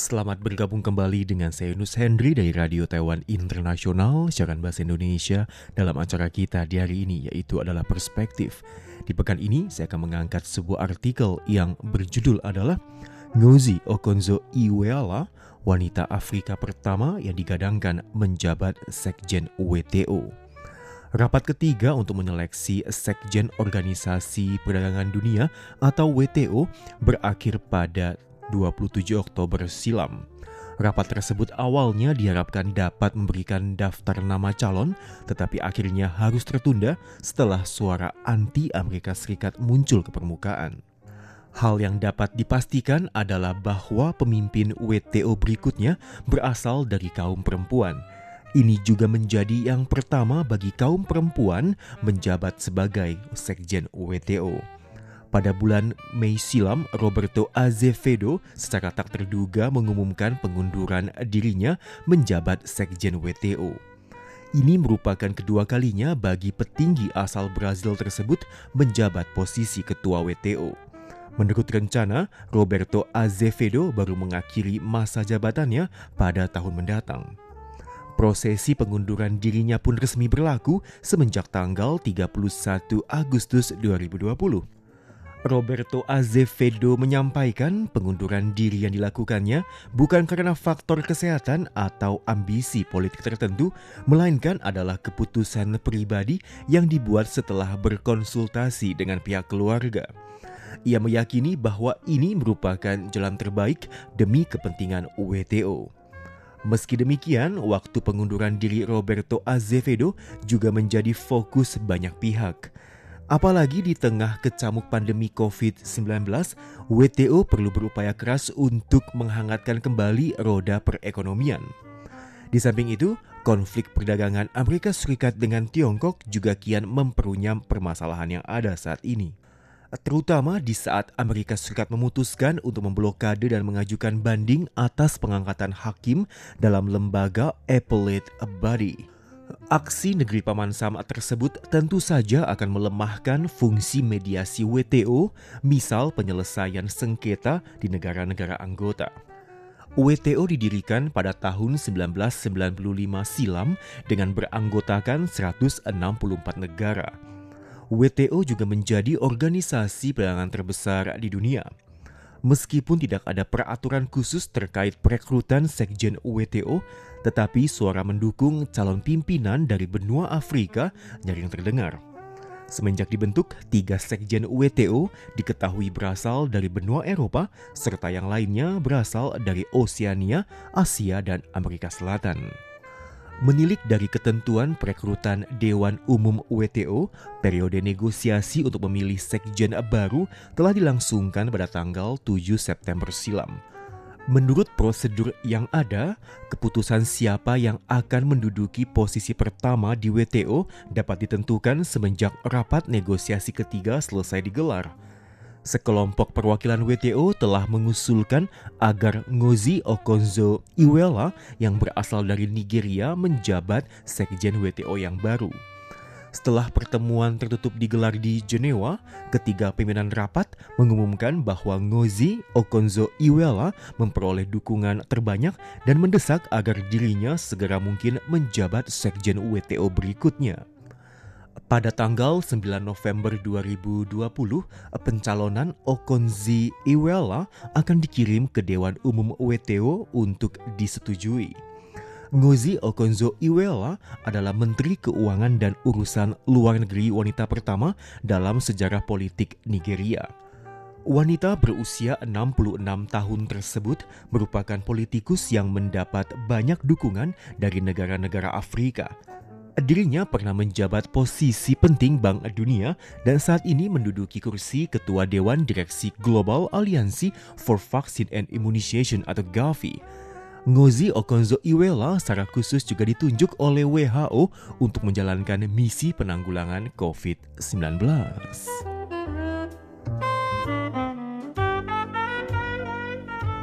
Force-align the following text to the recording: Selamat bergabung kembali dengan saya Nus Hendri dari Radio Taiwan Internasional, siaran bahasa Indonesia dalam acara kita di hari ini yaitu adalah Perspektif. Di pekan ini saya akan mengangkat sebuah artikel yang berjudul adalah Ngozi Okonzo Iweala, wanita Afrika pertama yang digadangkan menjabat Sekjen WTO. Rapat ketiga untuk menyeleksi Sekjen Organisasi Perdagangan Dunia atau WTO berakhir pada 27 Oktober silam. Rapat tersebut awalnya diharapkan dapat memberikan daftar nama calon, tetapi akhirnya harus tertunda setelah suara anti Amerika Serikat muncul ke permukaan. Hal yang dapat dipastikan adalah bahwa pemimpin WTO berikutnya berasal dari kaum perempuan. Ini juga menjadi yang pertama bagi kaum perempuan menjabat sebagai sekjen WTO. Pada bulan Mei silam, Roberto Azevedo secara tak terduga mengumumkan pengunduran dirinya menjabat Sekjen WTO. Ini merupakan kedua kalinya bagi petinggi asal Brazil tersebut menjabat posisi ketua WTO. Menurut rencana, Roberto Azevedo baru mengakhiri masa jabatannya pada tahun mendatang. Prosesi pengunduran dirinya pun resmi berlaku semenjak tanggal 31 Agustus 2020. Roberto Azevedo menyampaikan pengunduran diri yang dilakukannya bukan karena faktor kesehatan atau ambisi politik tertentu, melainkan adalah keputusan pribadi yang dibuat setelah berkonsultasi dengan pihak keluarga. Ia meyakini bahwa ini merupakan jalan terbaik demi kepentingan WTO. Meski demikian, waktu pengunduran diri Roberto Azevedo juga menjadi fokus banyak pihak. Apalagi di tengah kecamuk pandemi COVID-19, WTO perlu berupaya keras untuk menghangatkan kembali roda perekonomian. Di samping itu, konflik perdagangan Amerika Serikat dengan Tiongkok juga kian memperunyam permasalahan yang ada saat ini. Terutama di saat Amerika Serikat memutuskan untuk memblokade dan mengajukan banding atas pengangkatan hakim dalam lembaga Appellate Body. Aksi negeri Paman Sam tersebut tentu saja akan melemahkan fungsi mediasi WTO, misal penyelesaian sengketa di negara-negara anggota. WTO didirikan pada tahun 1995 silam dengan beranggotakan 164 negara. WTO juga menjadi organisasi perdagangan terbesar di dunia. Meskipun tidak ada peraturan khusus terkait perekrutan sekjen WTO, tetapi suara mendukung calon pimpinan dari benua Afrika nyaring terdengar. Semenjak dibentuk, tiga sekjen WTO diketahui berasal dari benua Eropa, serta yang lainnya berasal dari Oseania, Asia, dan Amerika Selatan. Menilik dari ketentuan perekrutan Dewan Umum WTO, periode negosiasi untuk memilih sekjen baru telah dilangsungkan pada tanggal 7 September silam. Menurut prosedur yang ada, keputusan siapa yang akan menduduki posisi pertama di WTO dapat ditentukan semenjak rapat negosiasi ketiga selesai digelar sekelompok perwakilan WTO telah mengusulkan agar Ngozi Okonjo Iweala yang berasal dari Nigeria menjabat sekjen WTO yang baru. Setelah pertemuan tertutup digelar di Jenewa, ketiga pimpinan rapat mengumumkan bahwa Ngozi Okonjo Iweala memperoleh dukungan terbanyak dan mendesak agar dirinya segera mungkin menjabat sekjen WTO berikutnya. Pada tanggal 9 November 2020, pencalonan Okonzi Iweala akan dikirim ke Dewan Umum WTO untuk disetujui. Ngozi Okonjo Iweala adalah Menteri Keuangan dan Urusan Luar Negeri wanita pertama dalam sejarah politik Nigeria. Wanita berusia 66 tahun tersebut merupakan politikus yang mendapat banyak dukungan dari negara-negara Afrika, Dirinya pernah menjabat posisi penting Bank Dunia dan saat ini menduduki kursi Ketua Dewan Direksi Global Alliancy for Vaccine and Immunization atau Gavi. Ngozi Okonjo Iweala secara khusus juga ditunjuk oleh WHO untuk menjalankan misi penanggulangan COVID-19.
Selamat 0.00 0.40
bergabung 0.40 0.80
kembali 0.80 1.28
dengan 1.28 1.52
saya 1.52 1.76
Nus 1.76 1.92
Hendri 1.92 2.32
dari 2.32 2.56
Radio 2.56 2.88
Taiwan 2.88 3.20
Internasional, 3.28 4.32
siaran 4.32 4.64
bahasa 4.64 4.80
Indonesia 4.80 5.44
dalam 5.76 6.00
acara 6.00 6.32
kita 6.32 6.64
di 6.64 6.80
hari 6.80 7.04
ini 7.04 7.28
yaitu 7.28 7.60
adalah 7.60 7.84
Perspektif. 7.84 8.64
Di 9.04 9.12
pekan 9.12 9.36
ini 9.36 9.68
saya 9.68 9.92
akan 9.92 10.08
mengangkat 10.08 10.48
sebuah 10.48 10.88
artikel 10.88 11.36
yang 11.44 11.76
berjudul 11.84 12.40
adalah 12.48 12.80
Ngozi 13.36 13.84
Okonzo 13.84 14.40
Iweala, 14.56 15.28
wanita 15.68 16.08
Afrika 16.08 16.56
pertama 16.56 17.20
yang 17.20 17.36
digadangkan 17.36 18.00
menjabat 18.16 18.80
Sekjen 18.88 19.52
WTO. 19.60 20.32
Rapat 21.12 21.52
ketiga 21.52 21.92
untuk 21.92 22.24
menyeleksi 22.24 22.88
Sekjen 22.88 23.52
Organisasi 23.60 24.64
Perdagangan 24.64 25.12
Dunia 25.12 25.52
atau 25.76 26.08
WTO 26.08 26.64
berakhir 27.04 27.60
pada 27.68 28.16
27 28.52 29.16
Oktober 29.16 29.64
silam. 29.70 30.26
Rapat 30.80 31.12
tersebut 31.12 31.52
awalnya 31.60 32.16
diharapkan 32.16 32.72
dapat 32.72 33.12
memberikan 33.12 33.76
daftar 33.76 34.16
nama 34.24 34.48
calon, 34.56 34.96
tetapi 35.28 35.60
akhirnya 35.60 36.08
harus 36.08 36.40
tertunda 36.40 36.96
setelah 37.20 37.68
suara 37.68 38.16
anti 38.24 38.72
Amerika 38.72 39.12
Serikat 39.12 39.60
muncul 39.60 40.00
ke 40.00 40.08
permukaan. 40.08 40.80
Hal 41.52 41.82
yang 41.84 42.00
dapat 42.00 42.32
dipastikan 42.32 43.12
adalah 43.12 43.52
bahwa 43.52 44.16
pemimpin 44.16 44.72
WTO 44.80 45.36
berikutnya 45.36 46.00
berasal 46.24 46.88
dari 46.88 47.12
kaum 47.12 47.44
perempuan. 47.44 48.00
Ini 48.56 48.80
juga 48.82 49.04
menjadi 49.04 49.70
yang 49.70 49.86
pertama 49.86 50.42
bagi 50.42 50.72
kaum 50.74 51.04
perempuan 51.04 51.76
menjabat 52.02 52.56
sebagai 52.58 53.20
sekjen 53.36 53.86
WTO. 53.92 54.79
Pada 55.30 55.54
bulan 55.54 55.94
Mei 56.10 56.34
silam, 56.34 56.90
Roberto 56.98 57.54
Azevedo 57.54 58.42
secara 58.58 58.90
tak 58.90 59.14
terduga 59.14 59.70
mengumumkan 59.70 60.34
pengunduran 60.42 61.14
dirinya 61.30 61.78
menjabat 62.10 62.66
Sekjen 62.66 63.22
WTO. 63.22 63.78
Ini 64.50 64.82
merupakan 64.82 65.30
kedua 65.30 65.62
kalinya 65.62 66.18
bagi 66.18 66.50
petinggi 66.50 67.14
asal 67.14 67.46
Brazil 67.54 67.94
tersebut 67.94 68.42
menjabat 68.74 69.30
posisi 69.30 69.86
ketua 69.86 70.26
WTO. 70.26 70.74
Menurut 71.38 71.70
rencana, 71.70 72.26
Roberto 72.50 73.06
Azevedo 73.14 73.94
baru 73.94 74.18
mengakhiri 74.18 74.82
masa 74.82 75.22
jabatannya 75.22 75.86
pada 76.18 76.50
tahun 76.50 76.82
mendatang. 76.82 77.38
Prosesi 78.18 78.74
pengunduran 78.74 79.38
dirinya 79.38 79.78
pun 79.78 79.94
resmi 79.94 80.26
berlaku 80.26 80.82
semenjak 80.98 81.46
tanggal 81.54 82.02
31 82.02 83.06
Agustus 83.06 83.70
2020. 83.78 84.79
Roberto 85.40 86.04
Azevedo 86.04 87.00
menyampaikan 87.00 87.88
pengunduran 87.88 88.52
diri 88.52 88.84
yang 88.84 88.92
dilakukannya 88.92 89.64
bukan 89.96 90.28
karena 90.28 90.52
faktor 90.52 91.00
kesehatan 91.00 91.64
atau 91.72 92.20
ambisi 92.28 92.84
politik 92.84 93.24
tertentu, 93.24 93.72
melainkan 94.04 94.60
adalah 94.60 95.00
keputusan 95.00 95.80
pribadi 95.80 96.36
yang 96.68 96.84
dibuat 96.84 97.24
setelah 97.24 97.72
berkonsultasi 97.80 98.92
dengan 98.92 99.16
pihak 99.24 99.48
keluarga. 99.48 100.04
Ia 100.84 101.00
meyakini 101.00 101.56
bahwa 101.56 101.96
ini 102.04 102.36
merupakan 102.36 103.00
jalan 103.08 103.40
terbaik 103.40 103.88
demi 104.20 104.44
kepentingan 104.44 105.08
WTO. 105.16 105.88
Meski 106.68 107.00
demikian, 107.00 107.56
waktu 107.56 108.04
pengunduran 108.04 108.60
diri 108.60 108.84
Roberto 108.84 109.40
Azevedo 109.48 110.12
juga 110.44 110.68
menjadi 110.68 111.16
fokus 111.16 111.80
banyak 111.80 112.12
pihak. 112.20 112.68
Apalagi 113.30 113.78
di 113.78 113.94
tengah 113.94 114.42
kecamuk 114.42 114.90
pandemi 114.90 115.30
COVID-19, 115.30 116.26
WTO 116.90 117.46
perlu 117.46 117.70
berupaya 117.70 118.10
keras 118.10 118.50
untuk 118.58 119.06
menghangatkan 119.14 119.78
kembali 119.78 120.34
roda 120.42 120.82
perekonomian. 120.82 121.62
Di 122.50 122.58
samping 122.58 122.90
itu, 122.90 123.14
konflik 123.46 123.94
perdagangan 123.94 124.50
Amerika 124.50 124.90
Serikat 124.90 125.38
dengan 125.38 125.70
Tiongkok 125.70 126.26
juga 126.26 126.58
kian 126.58 126.90
memperunyam 126.90 127.62
permasalahan 127.62 128.42
yang 128.42 128.44
ada 128.50 128.74
saat 128.74 128.98
ini. 129.06 129.30
Terutama 130.02 130.58
di 130.58 130.74
saat 130.74 131.14
Amerika 131.14 131.54
Serikat 131.54 131.86
memutuskan 131.86 132.58
untuk 132.66 132.82
memblokade 132.82 133.46
dan 133.46 133.62
mengajukan 133.62 134.18
banding 134.18 134.66
atas 134.74 135.22
pengangkatan 135.22 135.70
hakim 135.70 136.26
dalam 136.58 136.90
lembaga 136.90 137.54
Appellate 137.70 138.26
Body. 138.58 139.19
Aksi 139.70 140.18
negeri 140.18 140.42
Paman 140.42 140.74
Sam 140.74 140.98
tersebut 140.98 141.62
tentu 141.70 142.02
saja 142.02 142.42
akan 142.50 142.74
melemahkan 142.74 143.46
fungsi 143.46 144.02
mediasi 144.02 144.66
WTO, 144.66 145.30
misal 145.62 146.10
penyelesaian 146.10 146.90
sengketa 146.90 147.62
di 147.78 147.86
negara-negara 147.86 148.58
anggota. 148.58 149.14
WTO 149.94 150.50
didirikan 150.50 151.06
pada 151.14 151.30
tahun 151.30 151.78
1995 151.78 152.82
silam 153.22 153.78
dengan 154.10 154.34
beranggotakan 154.34 155.30
164 155.30 155.86
negara. 156.58 157.14
WTO 157.94 158.42
juga 158.42 158.66
menjadi 158.66 159.22
organisasi 159.22 160.18
perdagangan 160.18 160.50
terbesar 160.50 161.14
di 161.22 161.30
dunia. 161.30 161.62
Meskipun 162.40 162.96
tidak 162.96 163.20
ada 163.28 163.44
peraturan 163.44 164.08
khusus 164.08 164.48
terkait 164.48 164.96
perekrutan 165.00 165.68
sekjen 165.68 166.16
WTO, 166.24 166.80
tetapi 167.20 167.68
suara 167.68 168.00
mendukung 168.00 168.64
calon 168.72 169.04
pimpinan 169.04 169.68
dari 169.68 169.84
benua 169.84 170.32
Afrika 170.32 170.88
nyaring 171.28 171.52
terdengar. 171.52 172.00
Semenjak 172.70 173.10
dibentuk, 173.10 173.58
tiga 173.68 173.98
sekjen 173.98 174.46
WTO 174.46 175.10
diketahui 175.34 175.90
berasal 175.90 176.46
dari 176.46 176.70
benua 176.70 177.02
Eropa, 177.02 177.50
serta 177.74 178.08
yang 178.14 178.30
lainnya 178.30 178.78
berasal 178.78 179.34
dari 179.42 179.66
Oseania, 179.74 180.46
Asia, 180.70 181.18
dan 181.18 181.42
Amerika 181.50 181.90
Selatan. 181.90 182.69
Menilik 183.40 183.80
dari 183.88 184.04
ketentuan 184.04 184.76
perekrutan 184.76 185.48
Dewan 185.56 185.96
Umum 186.04 186.44
WTO, 186.52 187.08
periode 187.40 187.80
negosiasi 187.80 188.60
untuk 188.60 188.84
memilih 188.84 189.16
sekjen 189.16 189.72
baru 189.88 190.28
telah 190.52 190.76
dilangsungkan 190.76 191.48
pada 191.48 191.64
tanggal 191.64 192.20
7 192.20 192.60
September 192.60 193.08
silam. 193.08 193.56
Menurut 194.28 194.68
prosedur 194.76 195.32
yang 195.40 195.64
ada, 195.72 196.20
keputusan 196.52 197.08
siapa 197.08 197.56
yang 197.56 197.80
akan 197.88 198.36
menduduki 198.36 198.84
posisi 198.84 199.32
pertama 199.32 199.96
di 199.96 200.12
WTO 200.12 200.68
dapat 200.92 201.24
ditentukan 201.24 201.80
semenjak 201.80 202.36
rapat 202.44 202.92
negosiasi 202.92 203.56
ketiga 203.56 204.04
selesai 204.04 204.44
digelar 204.44 204.92
sekelompok 205.62 206.32
perwakilan 206.32 206.82
WTO 206.84 207.36
telah 207.36 207.68
mengusulkan 207.68 208.48
agar 208.80 209.22
Ngozi 209.28 209.84
Okonjo 209.84 210.64
Iweala 210.74 211.32
yang 211.60 211.76
berasal 211.76 212.24
dari 212.24 212.48
Nigeria 212.48 213.12
menjabat 213.12 213.84
sekjen 214.08 214.58
WTO 214.58 214.96
yang 214.96 215.20
baru. 215.20 215.52
Setelah 216.30 216.70
pertemuan 216.70 217.34
tertutup 217.42 217.74
digelar 217.74 218.14
di 218.14 218.38
Jenewa, 218.46 219.02
ketiga 219.34 219.74
pimpinan 219.74 220.14
rapat 220.14 220.46
mengumumkan 220.78 221.42
bahwa 221.42 221.74
Ngozi 221.82 222.38
Okonjo 222.54 223.10
Iweala 223.18 223.74
memperoleh 223.98 224.46
dukungan 224.46 225.02
terbanyak 225.10 225.58
dan 225.90 225.96
mendesak 225.98 226.46
agar 226.54 226.78
dirinya 226.86 227.34
segera 227.34 227.82
mungkin 227.82 228.22
menjabat 228.30 228.86
sekjen 228.86 229.42
WTO 229.42 229.90
berikutnya. 229.90 230.69
Pada 231.66 231.90
tanggal 231.92 232.40
9 232.40 232.62
November 232.80 233.34
2020, 233.42 234.14
pencalonan 235.02 235.76
Okonzi 235.84 236.72
Iweala 236.86 237.50
akan 237.76 238.00
dikirim 238.00 238.46
ke 238.48 238.64
Dewan 238.64 238.94
Umum 239.02 239.36
WTO 239.36 240.08
untuk 240.14 240.56
disetujui. 240.78 241.52
Ngozi 242.30 242.78
Okonjo 242.78 243.34
Iweala 243.42 243.98
adalah 244.22 244.54
Menteri 244.54 244.94
Keuangan 244.94 245.58
dan 245.58 245.74
Urusan 245.82 246.38
Luar 246.46 246.78
Negeri 246.78 247.10
wanita 247.10 247.50
pertama 247.50 247.98
dalam 248.22 248.62
sejarah 248.62 249.02
politik 249.02 249.58
Nigeria. 249.66 250.30
Wanita 251.02 251.56
berusia 251.56 252.20
66 252.22 252.76
tahun 253.08 253.40
tersebut 253.48 254.04
merupakan 254.30 254.78
politikus 254.84 255.48
yang 255.48 255.72
mendapat 255.72 256.28
banyak 256.44 256.76
dukungan 256.84 257.32
dari 257.56 257.80
negara-negara 257.80 258.52
Afrika, 258.52 259.08
Dirinya 259.78 260.26
pernah 260.26 260.50
menjabat 260.50 261.14
posisi 261.14 261.78
penting 261.78 262.18
Bank 262.18 262.42
Dunia 262.58 262.98
dan 263.22 263.38
saat 263.38 263.62
ini 263.62 263.86
menduduki 263.86 264.42
kursi 264.42 264.90
Ketua 264.90 265.30
Dewan 265.30 265.62
Direksi 265.62 266.10
Global 266.18 266.66
Alliancy 266.74 267.30
for 267.54 267.78
Vaccine 267.78 268.26
and 268.34 268.50
Immunization 268.50 269.22
atau 269.30 269.46
Gavi. 269.54 270.02
Ngozi 270.68 271.08
Okonjo 271.16 271.56
Iweala 271.64 272.20
secara 272.20 272.44
khusus 272.44 272.84
juga 272.84 273.08
ditunjuk 273.08 273.56
oleh 273.56 273.86
WHO 273.86 274.52
untuk 274.82 275.08
menjalankan 275.08 275.64
misi 275.72 276.12
penanggulangan 276.12 276.92
COVID-19. 277.00 278.99